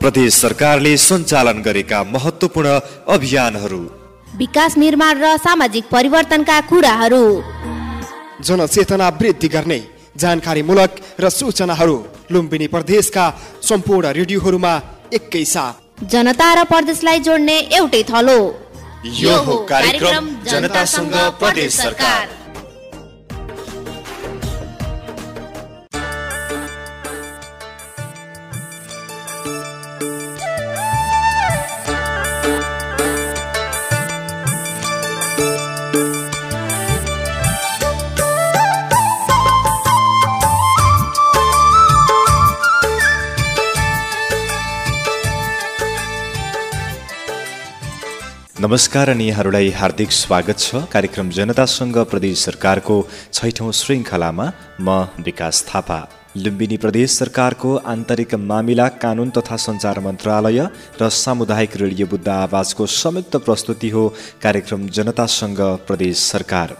[0.00, 2.68] प्रदेश सरकारले सञ्चालन गरेका महत्वपूर्ण
[3.08, 3.82] अभियानहरू।
[4.36, 7.24] विकास निर्माण र सामाजिक परिवर्तनका कुराहरू।
[8.46, 9.80] जनचेतना वृद्धि गर्ने
[10.16, 11.96] जानकारीमूलक र सूचनाहरू
[12.32, 13.24] लुम्बिनी प्रदेशका
[13.62, 14.74] सम्पूर्ण रेडियोहरूमा
[15.12, 15.74] एकै साथ।
[16.12, 18.38] जनता र प्रदेशलाई जोड्ने एउटै थलो।
[19.04, 22.43] यो हो कार्यक्रम जनतासँग प्रदेश सरकार।
[48.64, 52.96] नमस्कार अनि यहाँहरूलाई हार्दिक स्वागत छ। कार्यक्रम जनतासँग प्रदेश सरकारको
[53.32, 54.46] छैठौँ श्रृङ्खलामा
[54.80, 54.88] म
[55.20, 55.98] विकास थापा।
[56.36, 60.60] लुम्बिनी प्रदेश सरकारको आन्तरिक मामिला कानुन तथा सञ्चार मन्त्रालय
[61.02, 64.08] र सामुदायिक रेडियो बुद्ध आवाजको संयुक्त प्रस्तुति हो।
[64.42, 66.76] कार्यक्रम जनतासँग प्रदेश सरकार।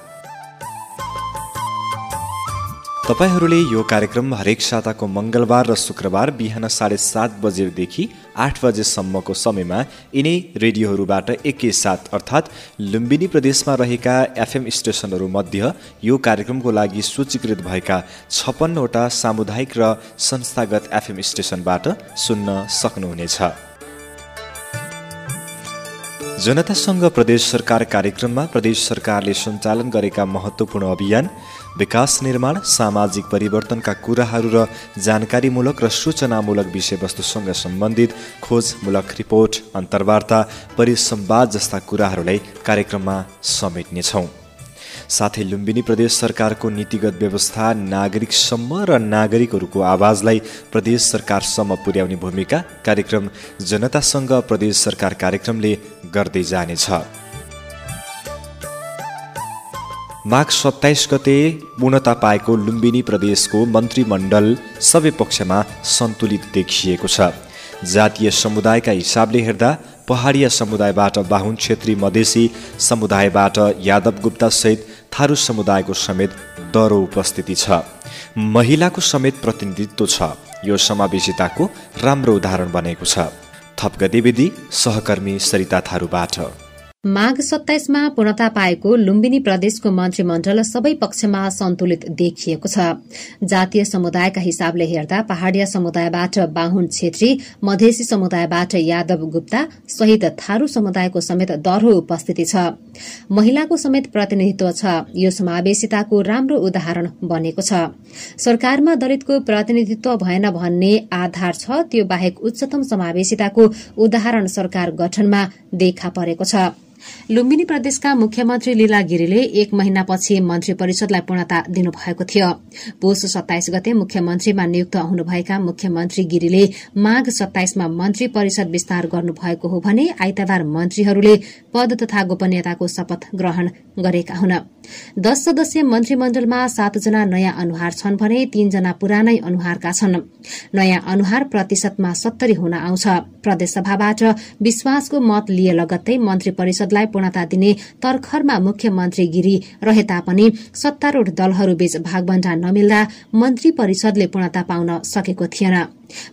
[3.05, 8.05] तपाईँहरूले यो कार्यक्रम हरेक साताको मङ्गलबार र शुक्रबार बिहान साढे सात बजेदेखि
[8.44, 9.80] आठ बजेसम्मको समयमा
[10.14, 10.33] यिनै
[10.64, 12.48] रेडियोहरूबाट एकैसाथ अर्थात्
[12.92, 19.92] लुम्बिनी प्रदेशमा रहेका एफएम स्टेसनहरू मध्य यो कार्यक्रमको लागि सूचीकृत भएका छप्पन्नवटा सामुदायिक र
[20.30, 21.92] संस्थागत एफएम स्टेसनबाट
[22.24, 23.39] सुन्न सक्नुहुनेछ।
[26.44, 31.28] जनतासँग प्रदेश सरकार कार्यक्रममा प्रदेश सरकारले सञ्चालन गरेका महत्त्वपूर्ण अभियान
[31.77, 34.67] विकास निर्माण सामाजिक परिवर्तनका कुराहरू र
[34.98, 38.11] जानकारीमूलक र सूचनामूलक विषयवस्तुसँग सम्बन्धित
[38.42, 40.39] खोजमूलक रिपोर्ट अन्तर्वार्ता
[40.78, 43.17] परिसम्वाद जस्ता कुराहरूलाई कार्यक्रममा
[43.50, 44.27] समेट्नेछौँ।
[45.08, 50.39] साथै लुम्बिनी प्रदेश सरकारको नीतिगत व्यवस्था नागरिकसम्म र नागरिकहरूको आवाजलाई
[50.72, 53.28] प्रदेश सरकारसम्म पुर्याउने भूमिका कार्यक्रम
[53.70, 55.72] जनतासँग प्रदेश सरकार कार्यक्रमले
[56.14, 56.86] गर्दै जानेछ।
[60.27, 61.36] माघ सत्ताइस गते
[61.80, 64.46] पूर्णता पाएको लुम्बिनी प्रदेशको मन्त्रीमण्डल
[64.80, 67.29] सबै पक्षमा सन्तुलित देखिएको छ।
[67.92, 69.70] जातीय समुदायका हिसाबले हेर्दा
[70.08, 72.45] पहाडिया समुदायबाट बाहुन छेत्री मधेसी
[72.89, 76.41] समुदायबाट यादव गुप्ता सहित थारू समुदायको समेत
[76.74, 77.83] दरो उपस्थिति छ।
[78.56, 80.33] महिलाको समेत प्रतिनिधित्व छ।
[80.64, 81.70] यो समावेशिताको
[82.05, 83.30] राम्रो उदाहरण बनेको छ।
[83.79, 86.64] थप गतिविधि सहकर्मी सरिता थारूबाट।
[87.07, 92.79] माघ सत्ताइसमा पूर्णता पाएको लुम्बिनी प्रदेशको मन्त्रीमण्डल सबै पक्षमा सन्तुलित देखिएको छ।
[93.45, 97.29] जातीय समुदायका हिसाबले हेर्दा पहाड़िया समुदायबाट बाहुन छेत्री
[97.65, 102.73] मधेसी समुदायबाट यादव गुप्ता सहित थारू समुदायको समेत दरहो उपस्थिति छ।
[103.31, 107.83] महिलाको समेत प्रतिनिधित्व छ। यो समावेशिताको राम्रो उदाहरण बनेको छ।
[108.39, 115.45] सरकारमा दलितको प्रतिनिधित्व भएन भन्ने आधार छ। त्यो बाहेक उच्चतम समावेशिताको उदाहरण सरकार गठनमा
[115.75, 116.73] देखा परेको छ।
[117.31, 122.48] लुम्बिनी प्रदेशका मुख्यमन्त्री लीला गिरीले एक महिनापछि मन्त्री परिषदलाई पूर्णता दिनुभएको थियो।
[123.01, 126.65] पुष सत्ताइस गते मुख्यमन्त्रीमा नियुक्त हुनुभएका मुख्यमन्त्री गिरीले
[126.97, 131.35] माघ सत्ताइसमा मन्त्री परिषद विस्तार गर्नुभएको हो भने आइतबार मन्त्रीहरूले
[131.75, 133.69] पद तथा गोपनीयताको शपथ ग्रहण
[133.99, 134.55] गरेका हुन्।
[135.19, 140.17] दश सदस्यीय मन्त्रीमण्डलमा सातजना नयाँ अनुहार छन् भने तीनजना पुरानै अनुहारका छन्।
[140.75, 143.06] नयाँ अनुहार प्रतिशतमा सत्तरी हुन आउँछ।
[143.44, 144.22] प्रदेशसभाबाट
[144.62, 147.72] विश्वासको मत लिए लगत्तै मन्त्री परिषदलाई पूर्णता दिने
[148.02, 153.00] तर्खरमा मुख्यमन्त्री गिरी रहे तापनि सत्तारूढ़ दलहरूबीच भागबण्डा नमिल्दा
[153.34, 155.76] मन्त्री परिषदले पूर्णता पाउन सकेको थिएन।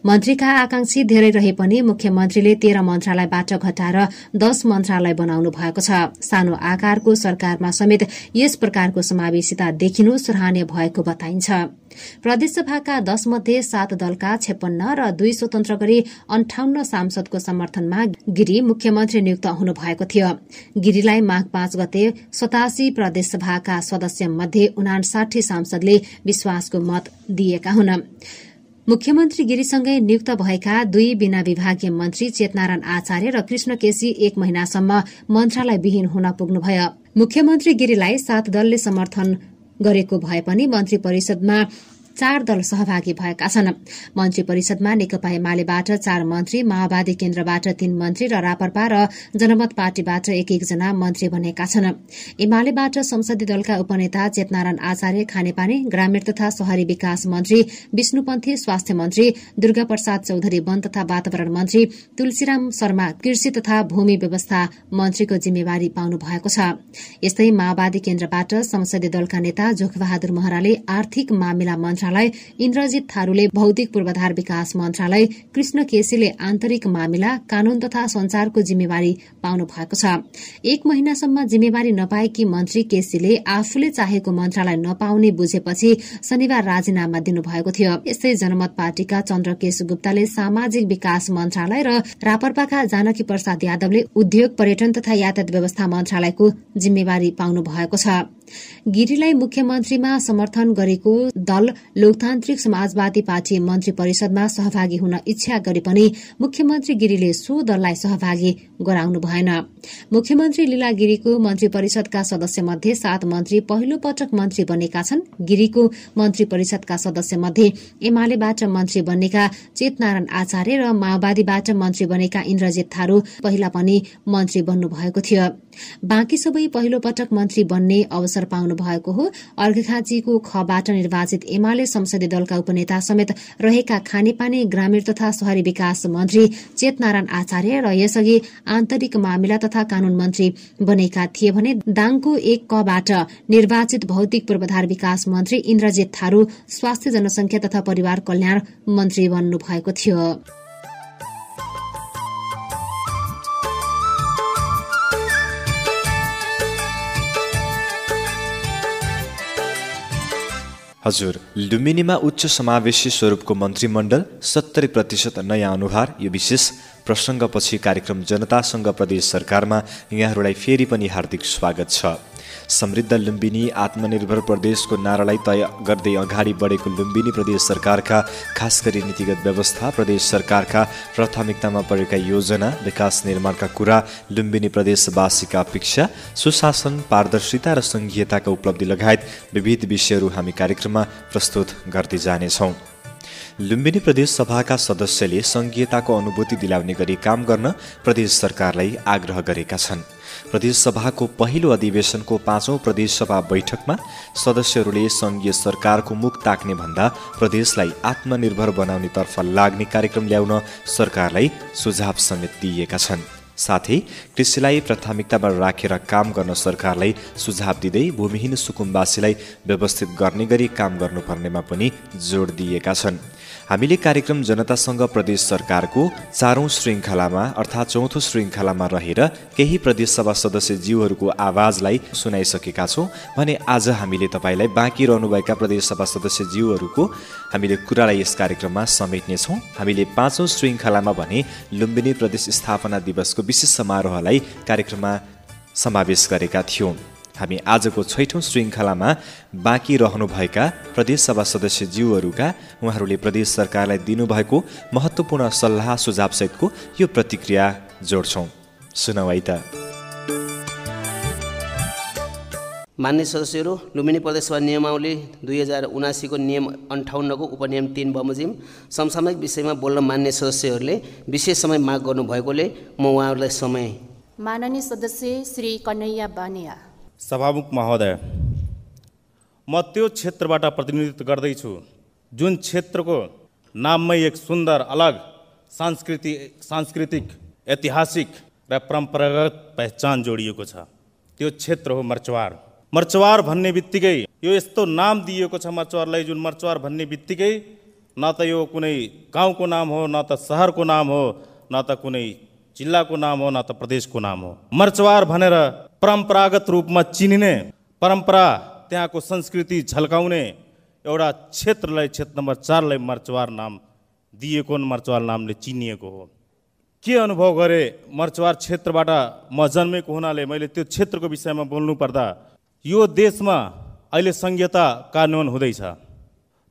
[0.06, 3.98] मन्त्रीका आकांक्षी धेरै रहे पनि मुख्यमन्त्रीले तेह्र मन्त्रालयबाट घटाएर
[4.38, 11.02] दश मन्त्रालय बनाउनु भएको छ। सानो आकारको सरकारमा समेत यस प्रकारको समावेशिता देखिनु सराहनीय भएको
[11.04, 11.81] बताइन्छ।
[12.24, 19.22] प्रदेशसभाका दश मध्ये सात दलका छेपन्न र दुई स्वतन्त्र गरी अन्ठाउन्न सांसदको समर्थनमा गिरी मुख्यमन्त्री
[19.22, 20.30] नियुक्त हुनुभएको थियो।
[20.78, 22.04] गिरीलाई माघ पाँच गते
[22.34, 28.00] सतासी प्रदेशसभाका सदस्य मध्ये उनासाठी सांसदले विश्वासको मत दिएका हुन्।
[28.88, 35.02] मुख्यमन्त्री गिरीसँगै नियुक्त भएका दुई बिना विभागीय मन्त्री चेतनारायण आचार्य र कृष्ण केसी एक महिनासम्म
[35.30, 39.38] मन्त्रालय विहीन हुन पुग्नुभयो। मुख्यमन्त्री गिरीलाई सात दलले समर्थन
[39.82, 41.58] गरेको भए पनि मन्त्री परिषदमा
[42.18, 43.70] चार दल सहभागी भएका छन्।
[44.18, 50.30] मन्त्री परिषदमा नेकपा एमालेबाट चार मन्त्री माओवादी केन्द्रबाट तीन मन्त्री र रापरपा र जनमत पार्टीबाट
[50.32, 51.88] एक एकजना मन्त्री बनेका छन्।
[52.42, 57.62] एमालेबाट संसदीय दलका उपनेता चेतनारायण आचार्य खानेपानी ग्रामीण तथा शहरी विकास मन्त्री
[57.96, 59.30] विष्णुपन्थी स्वास्थ्य मन्त्री
[59.60, 61.86] दुर्गा प्रसाद चौधरी वन तथा वातावरण मन्त्री
[62.18, 64.62] तुलसीराम शर्मा कृषि तथा भूमि व्यवस्था
[64.94, 66.60] मन्त्रीको जिम्मेवारी पाउनु भएको छ।
[67.24, 73.92] यस्तै माओवादी केन्द्रबाट संसदीय दलका नेता जोखबहादुर महराले आर्थिक मामिला मन्त्री मन्त्रालय इन्द्रजित थारूले भौतिक
[73.94, 75.26] पूर्वाधार विकास मन्त्रालय
[75.56, 79.14] कृष्ण केसीले आन्तरिक मामिला कानून तथा संचारको जिम्मेवारी
[79.44, 80.06] पाउनु भएको छ।
[80.66, 87.94] एक महिनासम्म जिम्मेवारी नपाएकी मन्त्री केसीले आफूले चाहेको मन्त्रालय नपाउने बुझेपछि शनिबार राजीनामा दिनुभएको थियो।
[88.08, 94.92] यस्तै जनमत पार्टीका चन्द्रकेश गुप्ताले सामाजिक विकास मन्त्रालय र रापरपाका जानकी प्रसाद यादवले उद्योग पर्यटन
[94.98, 98.26] तथा यातायात व्यवस्था मन्त्रालयको जिम्मेवारी पाउनु भएको छ।
[98.88, 106.04] गिरीलाई मुख्यमन्त्रीमा समर्थन गरेको दल लोकतान्त्रिक समाजवादी पार्टी मन्त्री परिषदमा सहभागी हुन इच्छा गरे पनि
[106.42, 108.52] मुख्यमन्त्री गिरीले सो दललाई सहभागी
[108.82, 109.50] गराउनु भएन।
[110.14, 115.84] मुख्यमन्त्री लीला गिरीको मन्त्री परिषदका सदस्य मध्ये सात मन्त्री पहिलो पटक मन्त्री बनेका छन्। गिरीको
[116.18, 117.72] मन्त्री परिषदका सदस्य मध्ये
[118.04, 124.88] एमालेबाट मन्त्री बन्नेका चेतनारायण आचार्य र माओवादीबाट मन्त्री बनेका इन्द्रजित थारू पहिला पनि मन्त्री बन्नु
[124.90, 125.50] भएको थियो।
[126.06, 132.28] बाँकी सबै पहिलो पटक मन्त्री बन्ने अवसर पाउनु भएको हो। अर्घखाँचीको खबाट निर्वाचित एमाले संसदीय
[132.28, 133.32] दलका उपनेता समेत
[133.62, 136.48] रहेका खानेपानी ग्रामीण तथा शहरी विकास मन्त्री
[136.78, 140.50] चेतनारायण आचार्य र यसअघि आन्तरिक मामिला तथा कानून मन्त्री
[140.82, 143.12] बनेका थिए भने दाङको एक कबाट
[143.50, 149.92] निर्वाचित भौतिक पूर्वाधार विकास मन्त्री इन्द्रजित थारू स्वास्थ्य जनसंख्या तथा परिवार कल्याण मन्त्री बन्नु भएको
[149.92, 150.61] थियो।
[161.06, 166.70] हजुर लुम्बिनीमा उच्च समावेशी स्वरूपको मन्त्रीमण्डल सत्तरी प्रतिशत नयाँ अनुहार यो विशेष
[167.06, 169.82] प्रसङ्गपछि कार्यक्रम जनतासँग प्रदेश सरकारमा
[170.14, 172.31] यहाँहरूलाई फेरि पनि हार्दिक स्वागत छ।
[172.72, 178.20] समृद्ध लुम्बिनी आत्मनिर्भर प्रदेशको नारालाई तय गर्दै अगाडि बढेको लुम्बिनी प्रदेश सरकारका
[178.58, 180.84] खास गरी नीतिगत व्यवस्था प्रदेश सरकारका
[181.16, 183.98] प्राथमिकतामा परेका योजना विकास निर्माणका कुरा
[184.32, 186.08] लुम्बिनी प्रदेशवासीका अपेक्षा
[186.44, 192.72] सुशासन पारदर्शिता र सङ्घीयताका उपलब्धि लगायत विविध विषयहरू हामी कार्यक्रममा प्रस्तुत गर्दै जानेछौँ।
[193.60, 197.76] लुम्बिनी प्रदेश सभाका सदस्यले सङ्घीयताको अनुभूति दिलाउने गरी काम गर्न
[198.06, 200.08] प्रदेश सरकारलाई आग्रह गरेका छन्।
[200.52, 203.96] प्रदेशसभाको पहिलो अधिवेशनको पाँचौँ प्रदेशसभा बैठकमा
[204.44, 207.08] सदस्यहरूले सङ्घीय सरकारको मुख ताक्ने भन्दा
[207.40, 210.60] प्रदेशलाई आत्मनिर्भर बनाउनेतर्फ लाग्ने कार्यक्रम ल्याउन
[210.98, 211.52] सरकारलाई
[211.84, 213.98] सुझाव समेत दिएका छन्। साथै
[214.36, 219.36] कृषिलाई प्राथमिकतामा राखेर काम गर्न सरकारलाई सुझाव दिँदै भूमिहीन सुकुम्बासीलाई
[219.68, 221.92] व्यवस्थित गर्ने गरी काम गर्नुपर्नेमा पनि
[222.30, 223.18] जोड दिएका छन्।
[223.72, 226.02] हामीले कार्यक्रम जनतासँग प्रदेश सरकारको
[226.34, 229.20] चारौँ श्रृङ्खलामा अर्थात् चौथो श्रृङ्खलामा रहेर
[229.58, 233.08] केही प्रदेशसभा सदस्य जीवहरूको आवाजलाई सुनाइसकेका छौँ।
[233.38, 237.06] भने आज हामीले तपाईँलाई बाँकी रहनुभएका प्रदेशसभा सदस्य जीवहरूको
[237.54, 244.40] हामीले कुरालाई यस कार्यक्रममा समेट्नेछौँ हामीले पाँचौँ श्रृङ्खलामा भने लुम्बिनी प्रदेश स्थापना दिवसको विशेष समारोहलाई
[244.68, 245.14] कार्यक्रममा
[245.76, 246.94] समावेश गरेका थियौँ।
[247.40, 249.10] हामी आजको छैठौँ श्रृङ्खलामा
[249.66, 252.48] बाँकी रहनुभएका प्रदेशसभा सदस्य जीवहरूका
[252.84, 254.64] उहाँहरूले प्रदेश सरकारलाई दिनुभएको
[254.94, 257.66] महत्त्वपूर्ण सल्लाह सुझावसहितको यो प्रतिक्रिया
[258.04, 258.48] जोड्छौँ।
[258.96, 259.50] सुनौ है त।
[263.00, 265.14] मान्य सदस्यहरू लुम्बिनी प्रदेशसभा नियमावली
[265.46, 268.54] दुई हजार उनासीको नियम अन्ठाउन्नको उपनियम तिन बमोजिम
[268.92, 270.96] समसामयिक विषयमा बोल्न मान्य सदस्यहरूले
[271.30, 272.66] विशेष समय माग गर्नुभएकोले
[273.00, 273.90] म उहाँहरूलाई समय
[274.40, 276.78] माननीय सदस्य श्री कन्हैया बानिया।
[277.22, 278.14] सभामुख महोदय
[279.68, 281.72] म त्यो क्षेत्रबाट प्रतिनिधित्व गर्दैछु
[282.32, 283.18] जुन क्षेत्रको
[283.76, 285.20] नाममै एक सुन्दर अलग
[285.72, 287.26] सांस्कृतिक सांस्कृतिक
[287.76, 288.30] ऐतिहासिक
[288.70, 290.74] र परम्परागत पहिचान जोडिएको छ।
[291.40, 292.52] त्यो क्षेत्र हो मर्चवार।
[292.94, 297.54] मर्चवार भन्ने बित्तिकै यो यस्तो नाम दिएको छ मर्चवारलाई जुन मर्चवार भन्ने बित्तिकै
[298.18, 298.96] न त यो कुनै
[299.36, 301.24] गाउँको नाम हो न त सहरको नाम हो
[301.72, 302.26] न त कुनै
[302.78, 305.56] जिल्लाको नाम हो न त प्रदेशको नाम हो। मर्चवार भनेर
[306.02, 307.54] परम्परागत रूपमा चिनिने
[308.02, 308.46] परम्परा
[308.90, 310.42] त्यहाँको संस्कृति झल्काउने
[311.06, 313.74] एउटा क्षेत्रलाई क्षेत्र नम्बर चारलाई मर्चवार नाम
[314.34, 316.26] दिएको मर्चवार नामले चिनिएको हो।
[317.06, 317.86] के अनुभव गरेँ
[318.20, 319.10] मर्चवार क्षेत्रबाट
[319.54, 322.26] म जन्मेको हुनाले मैले त्यो क्षेत्रको विषयमा बोल्नु पर्दा
[322.86, 323.58] यो देशमा
[324.14, 325.82] अहिले संहिता कानुन हुँदैछ।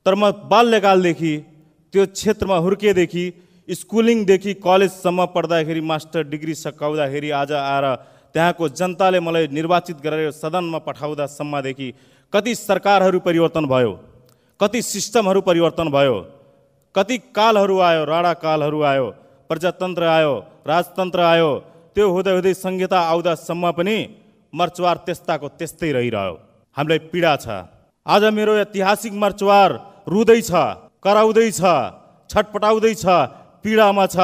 [0.05, 1.33] तर म बाल्यकालदेखि
[1.93, 3.25] त्यो क्षेत्रमा हुर्किएदेखि
[3.79, 7.85] स्कुलिङदेखि कलेजसम्म पढ्दाखेरि मास्टर डिग्री सकाउँदाखेरि आज आएर
[8.35, 11.87] त्यहाँको जनताले मलाई निर्वाचित गरेर सदनमा पठाउँदासम्मदेखि
[12.33, 13.91] कति सरकारहरू परिवर्तन भयो
[14.59, 16.17] कति सिस्टमहरू परिवर्तन भयो
[16.95, 19.07] कति कालहरू आयो राणा कालहरू आयो
[19.49, 20.33] प्रजातन्त्र आयो
[20.67, 21.51] राजतन्त्र आयो
[21.95, 23.97] त्यो हुँदै हुँदै संहिता आउँदासम्म पनि
[24.53, 26.35] मर्चवार त्यस्ताको त्यस्तै रहिरह्यो।
[26.77, 27.47] हामीलाई पीडा छ।
[28.05, 29.69] आज मेरो ऐतिहासिक मर्चवार
[30.07, 30.51] रुँदैछ
[31.03, 31.61] कराउँदैछ
[32.29, 33.05] छटपटाउँदैछ
[33.63, 34.17] पीडामा छ।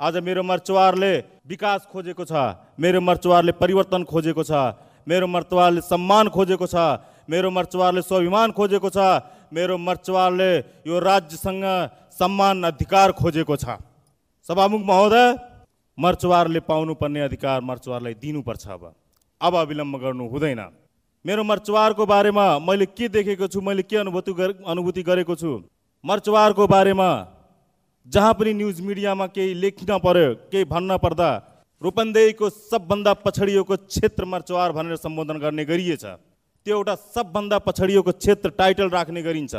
[0.00, 1.12] आज मेरो मर्चवारले
[1.46, 2.32] विकास खोजेको छ
[2.80, 4.50] मेरो मर्चवारले परिवर्तन खोजेको छ
[5.08, 6.74] मेरो मर्चवारले सम्मान खोजेको छ
[7.30, 8.96] मेरो मर्चवारले स्वाभिमान खोजेको छ
[9.52, 11.64] मेरो मर्चवारले यो राज्यसँग
[12.12, 13.64] सम्मान अधिकार खोजेको छ।
[14.48, 15.38] सभामुख महोदय
[15.98, 18.94] मर्चवारले पाउनुपर्ने अधिकार मर्चवारलाई दिनुपर्छ अब।
[19.42, 20.60] अब अविलम्ब गर्नु हुँदैन।
[21.26, 25.62] मेरो मर्चवारको बारेमा मैले के देखेको छु मैले के अनुभूति गरे- अनुभूति गरेको छु?
[26.04, 27.10] मर्चवारको बारेमा
[28.06, 31.28] जहाँ पनि न्युज मिडियामा केही लेख्न पर्यो केही भन्न पर्दा
[31.82, 36.04] रूपन्देहीको सबभन्दा पछडिएको क्षेत्र मर्चवार भनेर सम्बोधन गर्ने गरिएछ।
[36.64, 39.54] त्यो एउटा सबभन्दा पछडिएको क्षेत्र टाइटल राख्ने गरिन्छ।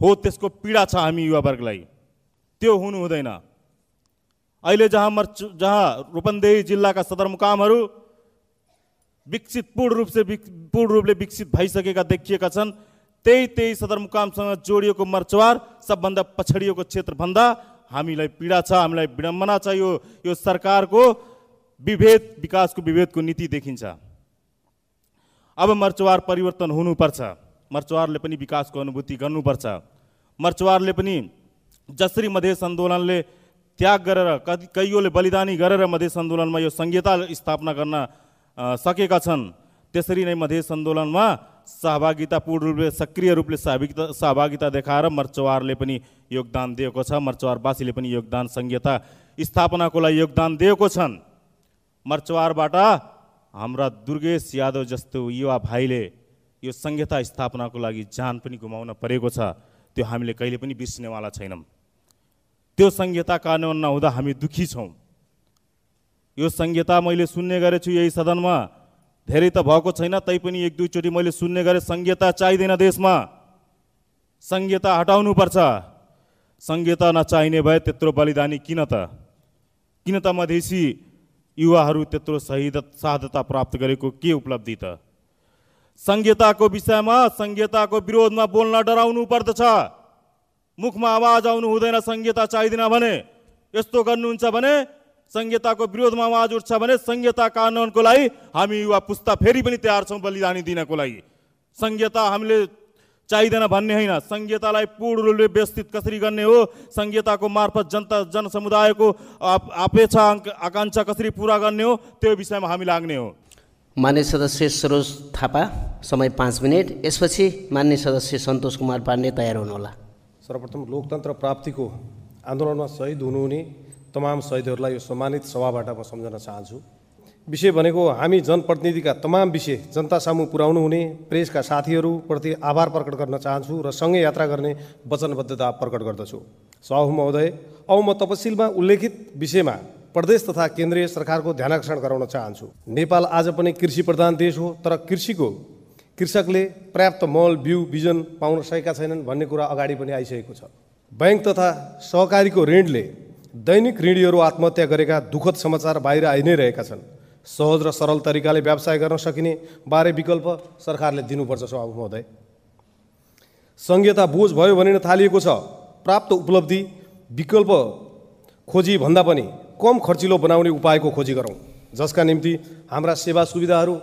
[0.00, 1.78] हो त्यसको पीडा छ हामी युवावर्गलाई।
[2.60, 3.28] त्यो हुनु हुँदैन।
[4.64, 7.90] अहिले जहाँ मर्च जहाँ रूपन्देही जिल्लाका सदरमुकामहरू
[9.28, 12.72] विकसित पूर्ण रूप से विक- पूर्ण रूपले विकसित भइसकेका देखिएका छन्
[13.26, 15.54] त्यही त्यही सदरमुकामसँग जोडिएको मर्चवार
[15.88, 17.44] सबभन्दा पछडिएको क्षेत्रभन्दा
[17.92, 19.88] हामीलाई पीडा छ हामीलाई विडम्बना छ यो
[20.26, 21.02] यो सरकारको
[21.82, 23.82] विभेद विकासको विभेदको नीति देखिन्छ।
[25.58, 27.20] अब मर्चवार परिवर्तन हुनुपर्छ।
[27.70, 29.64] मर्चवारले पनि विकासको अनुभूति गर्नुपर्छ।
[30.40, 31.16] मर्चवारले पनि
[31.88, 33.18] जसरी मधेस आन्दोलनले
[33.78, 34.28] त्याग गरेर
[34.76, 37.94] कैयौँले बलिदानी गरेर मधेस आन्दोलनमा यो संहिता स्थापना गर्न
[38.80, 39.42] सकेका छन्
[39.94, 41.26] त्यसरी नै मधेस आन्दोलनमा
[41.68, 45.94] सहभागिता पूर्ण रूपले सक्रिय रूपले सहभागिता सहभागिता देखाएर मर्चवारले पनि
[46.30, 48.94] योगदान दिएको छ। मर्चवारवासीले पनि योगदान संहिता
[49.38, 51.12] स्थापनाको लागि योगदान दिएको छन्।
[52.06, 52.76] मर्चवारबाट
[53.54, 56.02] हाम्रा दुर्गेश यादव जस्तो युवा भाइले
[56.62, 59.38] यो संहिता स्थापनाको लागि जान पनि गुमाउन परेको छ।
[59.96, 61.62] त्यो हामीले कहिले पनि बिर्सिनेवाला छैनौँ।
[62.78, 64.88] त्यो संहिता कार्यान्वयन नहुँदा हामी दुःखी छौँ।
[66.38, 68.56] यो संहिता मैले सुन्ने गरेछु यही सदनमा।
[69.30, 73.14] धेरै त भएको छैन तैपनि एक दुईचोटि मैले सुन्ने गरेँ संहिता चाहिँदैन देशमा।
[74.44, 75.56] संहिता हटाउनुपर्छ।
[76.62, 79.06] संहिता नचाहिने भए त्यत्रो बलिदानी किन त?
[80.02, 80.82] किन त मधेसी
[81.58, 84.98] युवाहरू त्यत्रो शहीद शाहदता प्राप्त गरेको के उपलब्धि त?
[86.02, 89.62] संहिताको विषयमा संहिताको विरोधमा बोल्न डराउनु पर्दछ।
[90.78, 93.14] मुखमा आवाज आउनु हुँदैन संहिता चाहिँदैन भने।
[93.74, 94.74] यस्तो गर्नुहुन्छ भने
[95.34, 100.20] संहिताको विरोधमा आवाज उठ्छ भने संहिता कानुनको लागि हामी युवा पुस्ता फेरि पनि तयार छौँ
[100.20, 101.22] बलिदानी दिनको लागि।
[101.78, 102.66] संहिता हामीले
[103.30, 106.64] चाहिँदैन भन्ने होइन। संहितालाई पूर्ण रूपले व्यवस्थित कसरी गर्ने हो?
[106.90, 109.06] संहिताको मार्फत जनता जनसमुदायको
[109.38, 110.22] अपेक्षा
[110.66, 111.94] आकाङ्क्षा कसरी पुरा गर्ने हो?
[112.18, 113.28] त्यो विषयमा हामी लाग्ने हो।
[113.96, 115.62] मान्य सदस्य सरोज थापा
[116.02, 119.90] समय पाँच मिनट। यसपछि मान्य सदस्य सन्तोष कुमार पाण्डे तयार हुनुहोला।
[120.42, 121.86] सर्वप्रथम लोकतन्त्र प्राप्तिको
[122.50, 123.60] आन्दोलनमा शहीद हुनुहुने
[124.14, 126.76] तमाम शहीदहरूलाई यो सम्मानित सभाबाट म सम्झन चाहन्छु।
[127.48, 131.00] विषय भनेको हामी जनप्रतिनिधिका तमाम विषय जनता सामु पुर्याउनु हुने
[131.30, 134.74] प्रेसका साथीहरूप्रति आभार प्रकट गर्न चाहन्छु र सँगै यात्रा गर्ने
[135.06, 136.38] वचनबद्धता प्रकट गर्दछु।
[136.84, 137.48] सभापति महोदय
[137.90, 139.76] अब म तपसिलमा उल्लेखित विषयमा
[140.14, 144.96] प्रदेश तथा केन्द्रीय सरकारको ध्यानकर्षण गराउन चाहन्छु। नेपाल आज पनि कृषि प्रधान देश हो तर
[145.08, 145.48] कृषिको
[146.18, 146.64] कृषकले
[146.94, 150.62] पर्याप्त मल बिउ बिजन पाउन सकेका छैनन् भन्ने कुरा अगाडि पनि आइसकेको छ।
[151.12, 151.68] ब्याङ्क तथा
[152.02, 153.02] सहकारीको ऋणले
[153.54, 157.00] दैनिक ऋणीहरू आत्महत्या गरेका दुःखद समाचार बाहिर आइ नै रहेका छन्।
[157.46, 159.52] सहज र सरल तरिकाले व्यवसाय गर्न सकिने
[159.88, 160.46] बारे विकल्प
[160.80, 162.24] सरकारले दिनुपर्छ सभापति महोदय।
[163.80, 165.48] संहिता बोझ भयो भनिन थालिएको छ।
[166.06, 166.80] प्राप्त उपलब्धि
[167.30, 167.70] विकल्प
[168.68, 169.44] खोजी भन्दा पनि
[169.82, 171.56] कम खर्चिलो बनाउने उपायको खोजी गरौँ।
[171.94, 172.52] जसका निम्ति
[172.90, 173.94] हाम्रा सेवा सुविधाहरू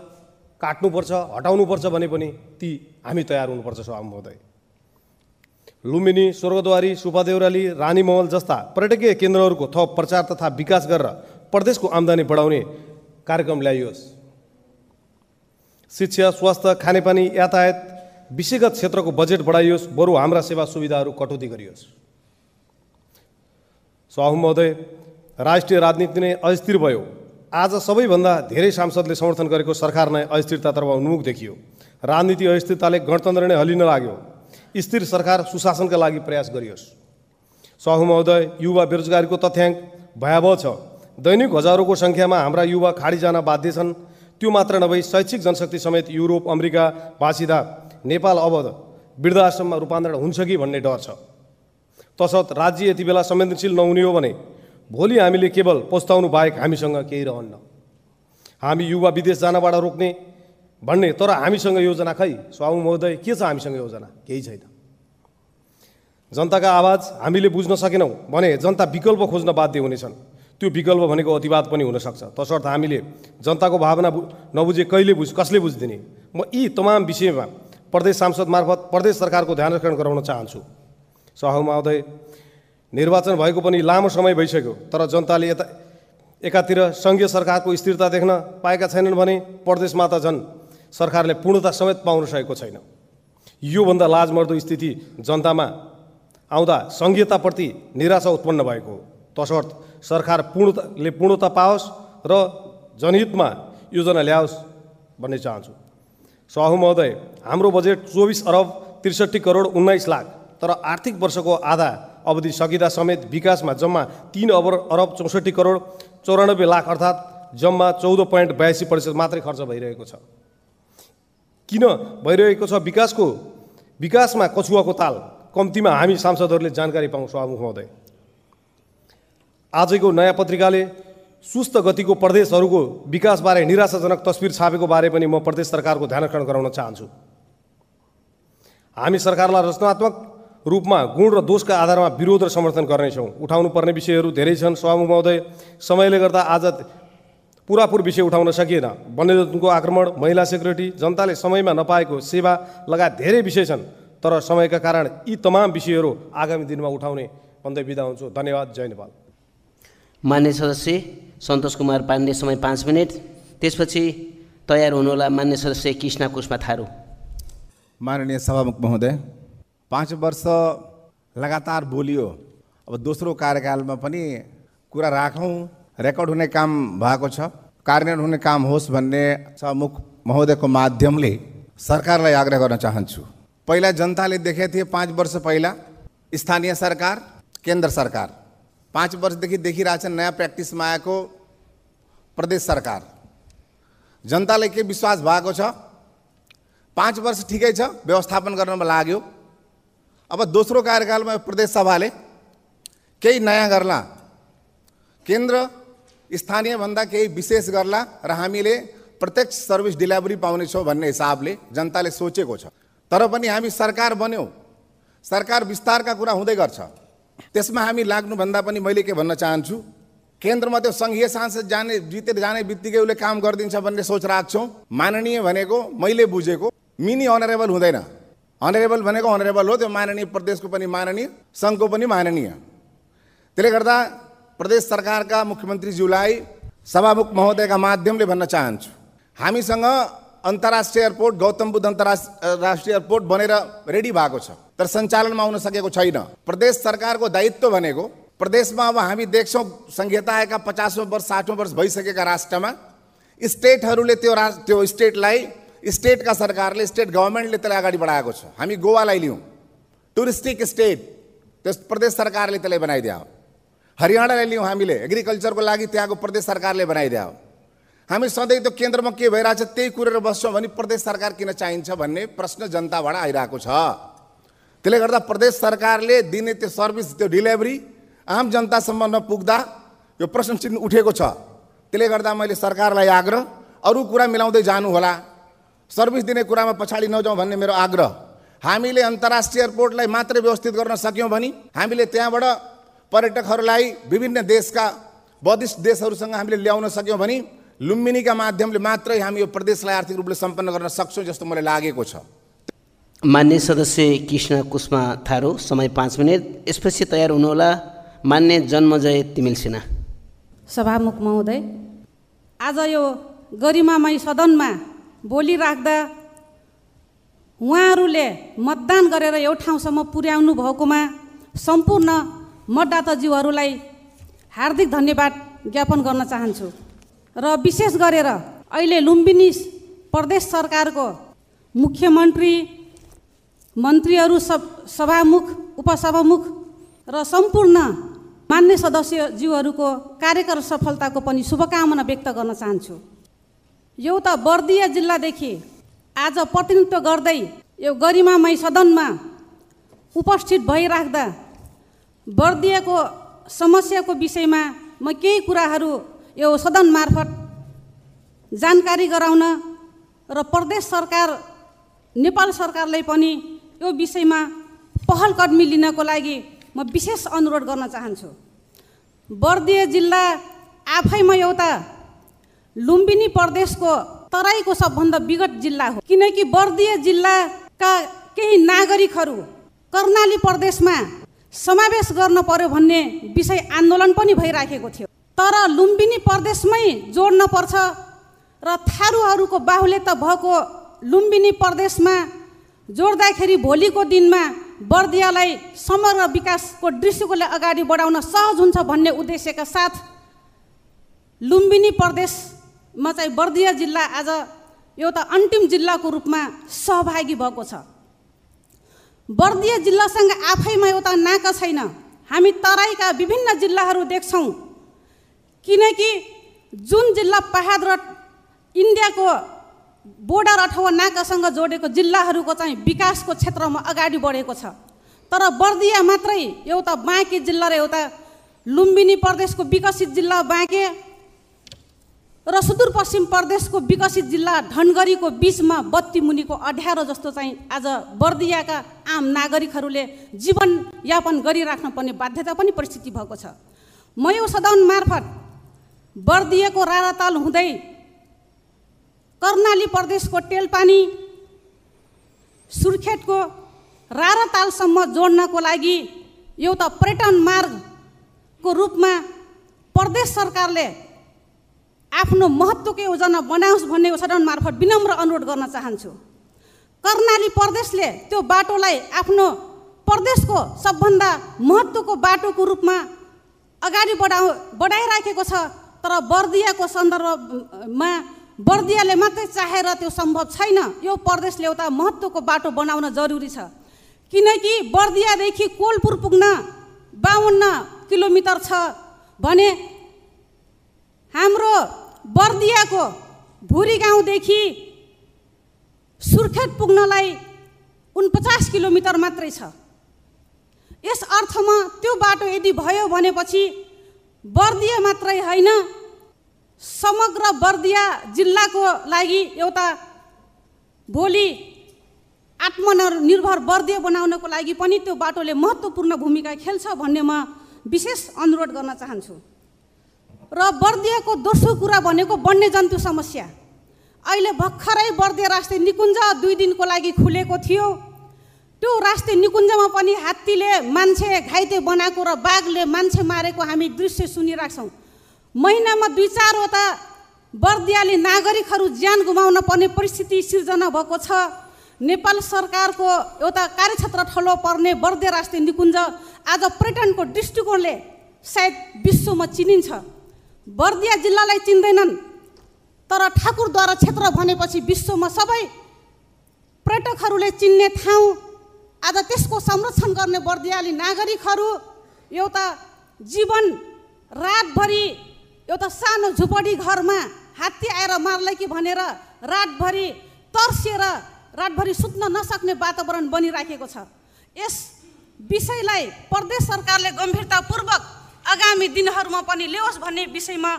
[0.61, 2.27] काट्नुपर्छ हटाउनुपर्छ भने पनि
[2.59, 2.69] ती
[3.05, 4.35] हामी तयार हुनुपर्छ सभापति महोदय।
[5.85, 11.07] लुम्बिनी स्वर्गद्वारी सुपादेउराली रानीमहल जस्ता पर्यटकीय केन्द्रहरूको थप प्रचार तथा विकास गरेर
[11.53, 12.59] प्रदेशको आम्दानी बढाउने
[13.27, 13.99] कार्यक्रम ल्याइयोस्।
[15.91, 17.77] शिक्षा स्वास्थ्य खानेपानी यातायात
[18.31, 21.85] विषयगत क्षेत्रको बजेट बढाइयोस् बरु हाम्रा सेवा सुविधाहरू कटौती गरियोस्।
[24.17, 24.69] सभापति महोदय
[25.39, 27.01] राष्ट्रिय राजनीति नै अस्थिर भयो।
[27.53, 31.53] आज सबैभन्दा धेरै सांसदले समर्थन गरेको सरकार नै अस्थिरतातर्फ उन्मुख देखियो।
[32.03, 34.15] राजनीति अस्थिरताले गणतन्त्र नै हलिन लाग्यो।
[34.75, 36.83] स्थिर सरकार सुशासनका लागि प्रयास गरियोस्।
[37.81, 39.75] सभापति महोदय युवा बेरोजगारीको तथ्याङ्क
[40.17, 40.65] भयावह छ।
[41.17, 43.93] दैनिक हजारौँको सङ्ख्यामा हाम्रा युवा खाडी जान बाध्य छन्।
[44.41, 46.83] त्यो मात्र नभई शैक्षिक जनशक्ति समेत युरोप अमेरिका
[47.21, 47.59] भाषिदा
[48.05, 48.53] नेपाल अब
[49.17, 51.09] वृद्धाश्रममा रूपान्तरण हुन्छ कि भन्ने डर छ।
[52.19, 54.31] तसर्थ राज्य यति बेला संवेदनशील नहुने हो भने
[54.89, 57.53] भोलि हामीले केवल पस्ताउनु बाहेक हामीसँग केही रहन्न।
[58.61, 60.09] हामी युवा विदेश जानबाट रोक्ने
[60.83, 62.49] भन्ने तर हामीसँग योजना खै?
[62.53, 64.07] स्वामी महोदय के छ हामीसँग योजना?
[64.27, 64.59] केही छैन।
[66.33, 70.11] जनताका आवाज हामीले बुझ्न सकेनौँ भने जनता विकल्प खोज्न बाध्य हुनेछन्।
[70.59, 73.01] त्यो विकल्प भनेको अतिवाद पनि हुनसक्छ। तसर्थ हामीले
[73.41, 74.23] जनताको भावना बु-
[74.55, 75.99] नबुझे कहिले बुझ कसले बुझिदिने?
[76.35, 77.45] म यी तमाम विषयमा
[77.91, 80.59] प्रदेश सांसद मार्फत प्रदेश सरकारको ध्यान आकर्षण गराउन चाहन्छु।
[81.35, 82.03] सह महोदय
[82.93, 85.79] निर्वाचन भएको पनि लामो समय भइसक्यो तर जनताले यता
[86.43, 90.56] एकातिर सङ्घीय सरकारको स्थिरता देख्न पाएका छैनन् भने प्रदेशमा त झन्
[90.93, 92.77] सरकारले पूर्णता समेत पाउन सकेको छैन।
[93.63, 94.89] योभन्दा लाजमर्दो स्थिति
[95.19, 95.65] जनतामा
[96.51, 98.99] आउँदा सङ्घीयताप्रति निराशा उत्पन्न भएको हो।
[99.35, 99.69] तसर्थ
[100.03, 101.85] सरकार पूर्णले पूर्णता पाओस्
[102.25, 102.33] र
[103.01, 103.47] जनहितमा
[103.93, 104.55] योजना ल्याओस्
[105.21, 105.73] भन्ने चाहन्छु।
[106.51, 107.09] साहु महोदय
[107.45, 108.67] हाम्रो बजेट चौबिस अरब
[109.03, 110.25] त्रिसठी करोड उन्नाइस लाख
[110.61, 111.89] तर आर्थिक वर्षको आधा
[112.25, 114.03] अवधि सकिँदा समेत विकासमा जम्मा
[114.33, 115.77] तिन अबर अरब चौसठी करोड
[116.25, 120.15] चौरानब्बे लाख अर्थात् जम्मा चौध पोइन्ट बयासी प्रतिशत मात्रै खर्च भइरहेको छ।
[121.69, 121.83] किन
[122.23, 123.27] भइरहेको छ विकासको?
[123.99, 125.15] विकासमा कछुवाको ताल।
[125.55, 127.87] कम्तीमा हामी सांसदहरूले जानकारी पाउँ सभामुख महोदय
[129.73, 130.81] आजको नयाँ पत्रिकाले
[131.45, 136.69] सुस्त गतिको प्रदेशहरूको विकासबारे निराशाजनक तस्विर छापेको बारे पनि म प्रदेश सरकारको ध्यान आकर्षण गराउन
[136.69, 137.05] चाहन्छु।
[138.97, 140.13] हामी सरकारलाई रचनात्मक
[140.65, 145.07] रूपमा गुण र दोषका आधारमा विरोध र समर्थन गर्नेछौँ। उठाउनु पर्ने विषयहरू धेरै छन् सभामुख
[145.09, 145.37] महोदय
[145.79, 146.65] समयले गर्दा आज
[147.69, 152.53] पुरापुर विषय उठाउन सकिएन। वन्यजन्तुको आक्रमण महिला सेक्युरिटी जनताले समयमा नपाएको सेवा
[152.89, 153.83] लगायत धेरै विषय छन्।
[154.23, 157.25] तर समयका कारण यी तमाम विषयहरू आगामी दिनमा उठाउने
[157.63, 159.09] भन्दै बिदा हुन्छु। धन्यवाद। जय नेपाल।
[160.23, 160.93] मान्य सदस्य
[161.41, 163.09] सन्तोष कुमार पाण्डे समय पाँच मिनट।
[163.61, 164.03] त्यसपछि
[164.69, 166.85] तयार हुनुहोला मान्य सदस्य कृष्ण कुष्मा थारू।
[168.01, 169.11] माननीय सभामुख महोदय
[169.91, 170.43] पाँच वर्ष
[171.35, 172.27] लगातार बोलियो।
[172.87, 174.23] अब दोस्रो कार्यकालमा पनि
[174.91, 175.53] कुरा राखौँ।
[175.99, 177.39] रेकर्ड हुने काम भएको छ।
[177.85, 179.23] कार्यान्वयन हुने काम होस् भन्ने
[179.57, 179.91] सभामुख
[180.27, 181.31] महोदयको माध्यमले
[181.79, 183.21] सरकारलाई आग्रह गर्न चाहन्छु।
[183.67, 185.73] पहिला जनताले देखेको थिए पाँच वर्ष पहिला
[186.35, 187.15] स्थानीय सरकार
[187.63, 188.27] केन्द्र सरकार।
[188.93, 191.15] पाँच वर्षदेखि देखिरहेछन् नयाँ प्र्याक्टिसमा आएको
[192.37, 193.01] प्रदेश सरकार।
[194.25, 195.61] जनतालाई के विश्वास भएको छ?
[196.97, 199.19] पाँच वर्ष ठिकै छ व्यवस्थापन गर्नमा लाग्यो।
[200.31, 202.09] अब दोस्रो कार्यकालमा प्रदेश सभाले
[203.21, 203.99] केही नयाँ गर्ला।
[205.25, 205.55] केन्द्र
[206.31, 208.75] स्थानीयभन्दा केही विशेष गर्ला र हामीले
[209.21, 212.65] प्रत्यक्ष सर्भिस डेलिभरी पाउनेछौँ भन्ने हिसाबले जनताले सोचेको छ।
[213.11, 214.47] तर पनि हामी सरकार बन्यौँ।
[215.25, 216.79] सरकार विस्तारका कुरा हुँदै गर्छ।
[217.53, 219.75] त्यसमा हामी लाग्नुभन्दा पनि मैले के भन्न चाहन्छु
[220.41, 225.41] केन्द्रमा त्यो सङ्घीय सांसद जाने जितेर जाने बित्तिकै उसले काम गरिदिन्छ भन्ने सोच राख्छौँ। माननीय
[225.41, 226.67] भनेको मैले बुझेको
[226.99, 227.97] मिनी अनरेबल हुँदैन।
[228.61, 232.49] अनरेबल भनेको अनरेबल हो त्यो माननीय प्रदेशको पनि माननीय सङ्घको पनि माननीय।
[233.57, 233.95] त्यसले गर्दा
[234.59, 236.31] प्रदेश सरकारका मुख्यमन्त्रीज्यूलाई
[236.85, 238.89] सभामुख महोदयका माध्यमले भन्न चाहन्छु।
[239.37, 239.85] हामीसँग
[240.49, 243.53] अन्तर्राष्ट्रिय एयरपोर्ट गौतम बुद्ध अन्तर्राष्ट्रिय एयरपोर्ट बनेर
[243.87, 248.03] रेडी भएको छ तर सञ्चालनमा आउन सकेको छैन। प्रदेश सरकारको दायित्व भनेको
[248.41, 252.73] प्रदेशमा अब हामी देख्छौँ संहिता आएका पचासौँ वर्ष साठौँ वर्ष भइसकेका राष्ट्रमा
[253.41, 255.47] स्टेटहरूले त्यो रा त्यो स्टेटलाई
[255.85, 259.39] स्टेटका सरकारले स्टेट गभर्मेन्टले त्यसलाई अगाडि बढाएको छ। हामी गोवालाई लियौँ
[260.17, 260.99] टुरिस्टिक स्टेट
[261.65, 263.36] त्यस प्रदेश सरकारले त्यसलाई बनाइदियो
[263.99, 267.29] हरियाणालाई लियौँ हामीले एग्रिकल्चरको लागि त्यहाँको प्रदेश सरकारले बनाइदियो
[268.09, 272.25] हामी सधैँ त्यो केन्द्रमा के भइरहेछ त्यही कुरेर बस्छौँ भने प्रदेश सरकार किन चाहिन्छ भन्ने
[272.37, 273.67] प्रश्न जनताबाट आइरहेको छ।
[274.85, 277.75] त्यसले गर्दा प्रदेश सरकारले दिने त्यो सर्भिस त्यो डेलिभरी
[278.27, 279.57] आम जनतासम्म नपुग्दा
[280.19, 281.21] यो प्रश्न चिन्ह उठेको छ।
[281.89, 283.41] त्यसले गर्दा मैले सरकारलाई आग्रह
[283.81, 285.13] अरू कुरा मिलाउँदै जानु होला
[285.91, 288.09] सर्भिस दिने कुरामा पछाडि नजाउँ भन्ने मेरो आग्रह।
[288.61, 292.76] हामीले अन्तर्राष्ट्रिय एयरपोर्टलाई मात्रै व्यवस्थित गर्न सक्यौँ भने हामीले त्यहाँबाट
[293.11, 294.85] पर्यटकहरूलाई विभिन्न देशका
[295.41, 297.37] बौद्धिस्ट देशहरूसँग हामीले ल्याउन सक्यौँ भने
[297.81, 302.15] लुम्बिनीका माध्यमले मात्रै हामी यो प्रदेशलाई आर्थिक रूपले सम्पन्न गर्न सक्छौँ जस्तो मलाई लागेको छ।
[303.23, 307.69] मान्य सदस्य कृष्ण कुष्मा थारू समय पाँच मिनट। यसपछि तयार हुनुहोला
[308.25, 309.81] मान्य जन्मजय तिमिल सिन्हा
[310.67, 311.59] सभामुख महोदय
[312.59, 313.03] आज यो
[313.55, 314.69] गरिमामय सदनमा
[315.25, 315.97] बोलिराख्दा
[317.61, 318.27] उहाँहरूले
[318.59, 320.99] मतदान गरेर यो ठाउँसम्म पुर्याउनु भएकोमा
[321.57, 322.09] सम्पूर्ण
[322.69, 323.71] मतदाताज्यूहरूलाई
[324.57, 325.33] हार्दिक धन्यवाद
[325.71, 326.67] ज्ञापन गर्न चाहन्छु
[327.35, 329.49] र विशेष गरेर अहिले लुम्बिनी
[330.13, 331.07] प्रदेश सरकारको
[331.75, 332.53] मुख्यमन्त्री
[333.75, 335.45] मन्त्रीहरू सब सभामुख
[335.79, 336.43] उपसभामुख
[337.07, 337.77] र सम्पूर्ण
[338.51, 339.87] मान्य सदस्यज्यूहरूको
[340.23, 342.95] कार्यक्रम सफलताको पनि शुभकामना व्यक्त गर्न चाहन्छु।
[343.99, 345.51] एउटा बर्दिया जिल्लादेखि
[346.15, 347.39] आज प्रतिनिधित्व गर्दै
[347.79, 349.07] यो गरिमामय सदनमा
[350.15, 351.23] उपस्थित भइराख्दा
[352.27, 352.97] बर्दियाको
[353.49, 354.61] समस्याको विषयमा
[355.01, 355.91] म केही कुराहरू
[356.37, 357.27] यो सदन मार्फत
[358.51, 359.43] जानकारी गराउन
[360.29, 361.29] र प्रदेश सरकार
[362.15, 363.31] नेपाल सरकारलाई पनि
[363.81, 364.39] यो विषयमा
[365.07, 366.35] पहल कदमी लिनको लागि
[366.75, 368.27] म विशेष अनुरोध गर्न चाहन्छु।
[369.29, 370.23] बर्दिया जिल्ला
[370.87, 371.71] आफैमा एउटा
[372.75, 373.91] लुम्बिनी प्रदेशको
[374.33, 377.91] तराईको सबभन्दा विगत जिल्ला हो। किनकि बर्दिया जिल्लाका
[378.35, 379.35] केही नागरिकहरू
[379.93, 380.95] कर्णाली प्रदेशमा
[381.57, 382.99] समावेश गर्न पर्यो भन्ने
[383.35, 387.73] विषय आन्दोलन पनि भइराखेको थियो। तर लुम्बिनी प्रदेशमै जोड्न पर्छ
[388.63, 390.53] र थारूहरूको बाहुल्यता भएको
[391.03, 392.15] लुम्बिनी प्रदेशमा
[392.89, 394.41] जोड्दाखेरि भोलिको दिनमा
[394.83, 399.93] बर्दियालाई समग्र विकासको दृष्टिकोणले अगाडि बढाउन सहज हुन्छ भन्ने उद्देश्यका साथ
[401.41, 404.29] लुम्बिनी प्रदेशमा चाहिँ बर्दिया जिल्ला आज
[404.97, 406.41] एउटा अन्तिम जिल्लाको रूपमा
[406.77, 407.73] सहभागी भएको छ।
[409.29, 411.79] बर्दिया जिल्लासँग आफैमा एउटा नाका छैन।
[412.31, 414.47] हामी तराईका विभिन्न जिल्लाहरू देख्छौँ।
[415.67, 416.09] किनकि
[416.73, 417.97] जुन जिल्ला पहाड र
[418.75, 419.27] इन्डियाको
[420.23, 424.71] बोर्डर अथवा नाकासँग जोडेको जिल्लाहरूको चाहिँ विकासको क्षेत्रमा अगाडि बढेको छ।
[425.31, 428.01] तर बर्दिया मात्रै एउटा बाँके जिल्ला र एउटा
[428.65, 430.83] लुम्बिनी प्रदेशको विकसित जिल्ला बाँके
[432.47, 438.77] र सुदूरपश्चिम प्रदेशको विकसित जिल्ला धनगढीको बिचमा बत्ती मुनिको अध्यारो जस्तो चाहिँ आज बर्दियाका
[439.11, 443.51] आम नागरिकहरूले जीवनयापन गरिराख्न पर्ने बाध्यता पनि परिस्थिति भएको छ।
[444.17, 445.23] म यो सदन मार्फत
[446.15, 447.69] बर्दिएको राराताल हुँदै
[449.41, 450.99] कर्णाली प्रदेशको तेलपानी
[452.71, 453.39] सुर्खेतको
[454.11, 455.97] रारातालसम्म जोड्नको लागि
[456.59, 459.11] एउटा पर्यटन मार्गको रूपमा
[459.95, 460.87] प्रदेश सरकारले
[462.11, 466.09] आफ्नो महत्त्वको योजना बनाओस् भन्ने सदन मार्फत विनम्र अनुरोध गर्न चाहन्छु।
[467.03, 469.45] कर्णाली प्रदेशले त्यो बाटोलाई आफ्नो
[470.07, 471.29] प्रदेशको सबभन्दा
[471.61, 472.97] महत्त्वको बाटोको रूपमा
[473.81, 474.45] अगाडि बढाउ
[474.81, 475.53] बढाइराखेको छ
[476.01, 478.11] तर बर्दियाको सन्दर्भमा
[478.59, 483.69] बर्दियाले मात्रै चाहेर त्यो सम्भव छैन। यो प्रदेशले एउटा महत्त्वको बाटो बनाउन जरुरी छ।
[484.33, 486.43] किनकि बर्दियादेखि कोलपुर पुग्न
[487.13, 487.63] बाहन्न
[488.09, 488.69] किलोमिटर छ
[489.39, 489.69] भने
[491.37, 491.73] हाम्रो
[492.33, 493.03] बर्दियाको
[493.63, 494.61] भुरी गाउँदेखि
[496.21, 497.27] सुर्खेत पुग्नलाई
[498.15, 499.69] उनपचास किलोमिटर मात्रै छ।
[501.05, 503.63] यस अर्थमा त्यो बाटो यदि भयो भनेपछि
[504.45, 505.69] बर्दिया मात्रै होइन
[506.83, 508.03] समग्र बर्दिया
[508.35, 509.87] जिल्लाको लागि एउटा
[511.09, 511.47] भोलि
[512.59, 517.31] आत्मनिर्भर बर्दिया बनाउनको लागि पनि त्यो बाटोले महत्त्वपूर्ण भूमिका खेल्छ भन्ने म
[517.85, 519.35] विशेष अनुरोध गर्न चाहन्छु।
[520.51, 523.45] र बर्दियाको दोस्रो कुरा भनेको वन्यजन्तु समस्या।
[524.25, 527.87] अहिले भर्खरै बर्दिया राष्ट्रिय निकुञ्ज दुई दिनको लागि खुलेको थियो।
[528.81, 534.89] त्यो राष्ट्रिय निकुञ्जमा पनि हात्तीले मान्छे घाइते बनाएको र बाघले मान्छे मारेको हामी दृश्य सुनिरहेछौँ
[535.55, 536.83] महिनामा दुई चारवटा
[537.53, 541.31] बर्दियाली नागरिकहरू ज्यान गुमाउन पर्ने परिस्थिति सिर्जना भएको छ।
[542.01, 543.07] नेपाल सरकारको
[543.41, 547.95] एउटा कार्यक्षेत्र ठलो पर्ने बर्दिया राष्ट्रिय निकुञ्ज आज पर्यटनको दृष्टिकोणले
[548.45, 549.89] सायद विश्वमा चिनिन्छ।
[550.67, 552.11] बर्दिया जिल्लालाई चिन्दैनन्।
[553.09, 555.63] तर ठाकुरद्वारा क्षेत्र भनेपछि विश्वमा सबै
[556.85, 558.25] पर्यटकहरूले चिन्ने ठाउँ
[559.03, 561.69] आज त्यसको संरक्षण गर्ने बर्दियाली नागरिकहरू
[562.31, 562.65] एउटा
[563.19, 563.63] जीवन
[564.31, 565.03] रातभरि
[565.69, 567.19] एउटा सानो झुपडी घरमा
[567.59, 568.99] हात्ती आएर मार्ला कि भनेर
[569.47, 570.07] रातभरि
[570.53, 571.03] तर्सिएर
[571.55, 574.03] रातभरि सुत्न नसक्ने वातावरण बनिराखेको छ।
[574.55, 574.75] यस
[575.39, 578.01] विषयलाई प्रदेश सरकारले गम्भीरतापूर्वक
[578.47, 580.71] आगामी दिनहरूमा पनि ल्याओस् भन्ने विषयमा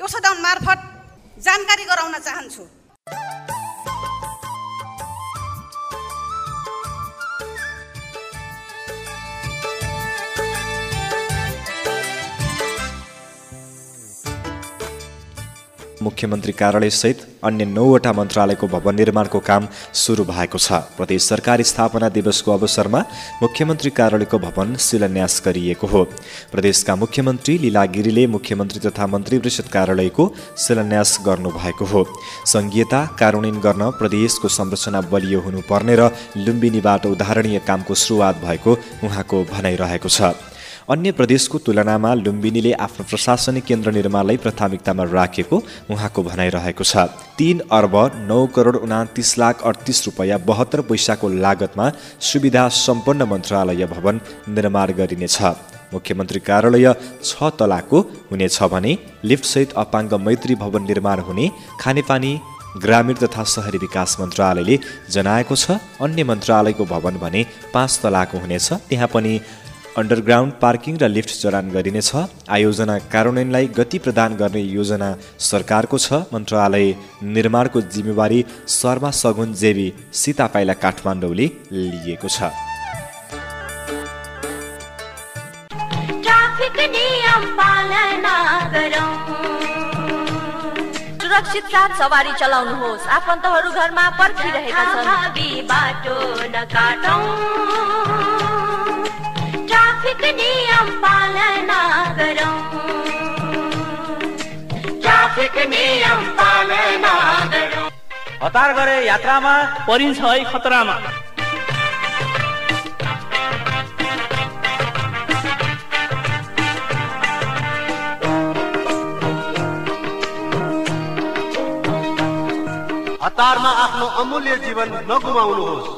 [0.00, 0.78] यो सदन मार्फत
[1.42, 2.62] जानकारी गराउन चाहन्छु।
[16.06, 19.62] मुख्यमन्त्री कार्यालयसहित अन्य नौवटा मन्त्रालयको भवन निर्माणको काम
[19.94, 23.00] सुरु भएको छ। प्रदेश सरकार स्थापना दिवसको अवसरमा
[23.42, 26.02] मुख्यमन्त्री कार्यालयको भवन शिलान्यास गरिएको हो।
[26.52, 30.24] प्रदेशका मुख्यमन्त्री लीला गिरीले मुख्यमन्त्री तथा मन्त्री परिषद कार्यालयको
[30.58, 32.02] शिलान्यास गर्नुभएको हो।
[32.46, 38.72] सङ्घीयता कार्यान्वयन गर्न प्रदेशको संरचना बलियो हुनुपर्ने र लुम्बिनीबाट उदाहरणीय कामको सुरुवात भएको
[39.04, 40.34] उहाँको भनाइरहेको छ।
[40.88, 45.56] अन्य प्रदेशको तुलनामा लुम्बिनीले आफ्नो प्रशासनिक केन्द्र निर्माणलाई प्राथमिकतामा राखेको
[45.90, 47.96] उहाँको भनाइरहेको छ। तिन अर्ब
[48.28, 51.90] नौ करोड उनातिस लाख अडतिस रुपियाँ बहत्तर पैसाको लागतमा
[52.22, 55.38] सुविधा सम्पन्न मन्त्रालय भवन निर्माण गरिनेछ।
[55.94, 56.86] मुख्यमन्त्री कार्यालय
[57.24, 57.98] छ तलाको
[58.30, 61.50] हुनेछ भने लिफ्टसहित अपाङ्ग मैत्री भवन निर्माण हुने
[61.82, 62.32] खानेपानी
[62.78, 64.78] ग्रामीण तथा सहरी विकास मन्त्रालयले
[65.10, 69.32] जनाएको छ। अन्य मन्त्रालयको भवन भने पाँच तलाको हुनेछ। त्यहाँ पनि
[70.00, 72.10] अन्डरग्राउन्ड पार्किङ र लिफ्ट जडान गरिनेछ
[72.56, 75.08] आयोजना कार्यान्वयनलाई गति प्रदान गर्ने योजना
[75.40, 76.86] सरकारको छ। मन्त्रालय
[77.36, 82.38] निर्माणको जिम्मेवारी शर्मा सगुन जेबी सीता पाइला काठमाडौँले लिएको छ।
[91.22, 95.08] सुरक्षित साथ सवारी चलाउनुहोस्। आफन्तहरू घरमा पर्खिरहेका छन्।
[95.72, 96.16] बाटो
[96.54, 97.24] नकाटौँ।
[100.06, 101.78] पालना
[106.32, 107.40] पालना
[108.42, 109.54] हतार गरे यात्रामा।
[109.88, 110.96] परिन्छ है खतरामा।
[123.22, 125.88] हतारमा आफ्नो अमूल्य जीवन नगुमाउनुहोस्।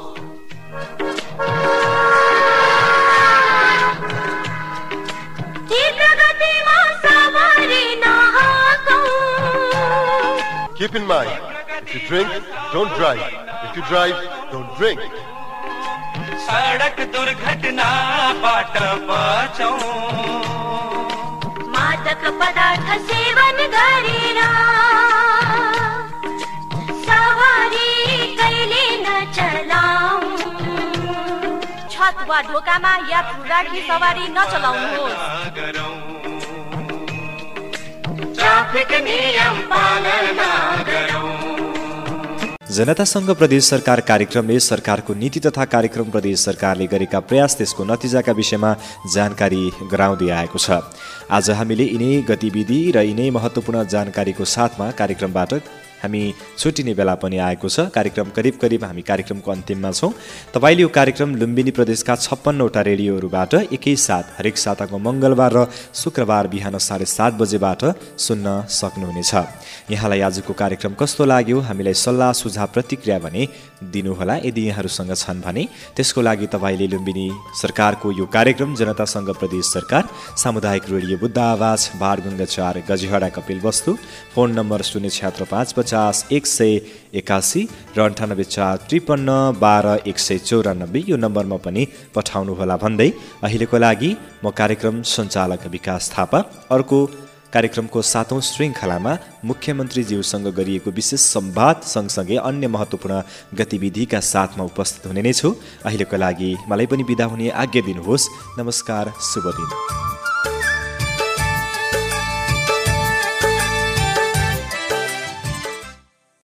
[10.79, 11.29] Keep in mind,
[11.83, 12.29] if you drink,
[12.73, 13.21] don't drive.
[13.67, 14.15] If you drive,
[14.53, 15.01] don't drink.
[16.45, 18.77] सडक दुर्घटनाबाट
[19.09, 19.79] बचौँ।
[21.75, 24.39] मादक पदार्थ सेवन गरेर
[27.09, 27.91] सवारी
[28.39, 30.21] कहिले नचलाऊ
[31.93, 35.27] छत वा ढोकामा यात्रु राखी सवारी नचलाउनुहोस्
[38.49, 40.47] ट्राफिक नियम पालना
[42.77, 48.71] जनतासँग प्रदेश सरकार कार्यक्रमले सरकारको नीति तथा कार्यक्रम प्रदेश सरकारले गरेका प्रयास त्यसको नतिजाका विषयमा
[49.15, 49.61] जानकारी
[49.93, 50.81] गराउँदै आएको छ।
[51.31, 55.53] आज हामीले यिनै गतिविधि र यिनै महत्त्वपूर्ण जानकारीको साथमा कार्यक्रमबाट
[56.03, 56.23] हामी
[56.59, 60.13] छुट्टिने बेला पनि आएको छ। कार्यक्रम करिब करिब हामी कार्यक्रमको अन्तिममा छौँ।
[60.55, 67.05] तपाईँले यो कार्यक्रम लुम्बिनी प्रदेशका छप्पन्नवटा रेडियोहरूबाट एकैसाथ हरेक साताको मङ्गलबार र शुक्रबार बिहान साढे
[67.07, 67.83] सात बजेबाट
[68.17, 69.35] सुन्न सक्नुहुनेछ।
[69.91, 71.61] यहाँलाई आजको कार्यक्रम कस्तो लाग्यो?
[71.69, 73.43] हामीलाई सल्लाह सुझाव प्रतिक्रिया भने
[73.85, 75.63] दिनुहोला। यदि यहाँहरूसँग छन् भने
[75.97, 77.27] त्यसको लागि तपाईँले लुम्बिनी
[77.63, 80.05] सरकारको यो कार्यक्रम जनतासँग प्रदेश सरकार
[80.37, 83.97] सामुदायिक रेडियो बुद्ध आवाज बाढगङ्गा चार गजिहडा कपिल वस्तु
[84.35, 86.75] फोन नम्बर शून्य छ्यात्र पाँच पचास एक सय
[87.15, 87.63] एकासी
[87.97, 89.29] र अन्ठानब्बे चार त्रिपन्न
[89.61, 91.83] बाह्र एक सय चौरानब्बे यो नम्बरमा पनि
[92.15, 93.09] पठाउनुहोला भन्दै
[93.43, 94.11] अहिलेको लागि
[94.45, 96.41] म कार्यक्रम सञ्चालक विकास थापा
[96.77, 96.99] अर्को
[97.55, 99.13] कार्यक्रमको सातौँ श्रृङ्खलामा
[99.51, 103.23] मुख्यमन्त्रीज्यूसँग गरिएको विशेष संवाद सँगसँगै अन्य महत्त्वपूर्ण
[103.61, 105.55] गतिविधिका साथमा उपस्थित हुने नै छु।
[105.89, 108.29] अहिलेको लागि मलाई पनि बिदा हुने आज्ञा दिनुहोस्।
[108.61, 110.08] नमस्कार शुभ दिन।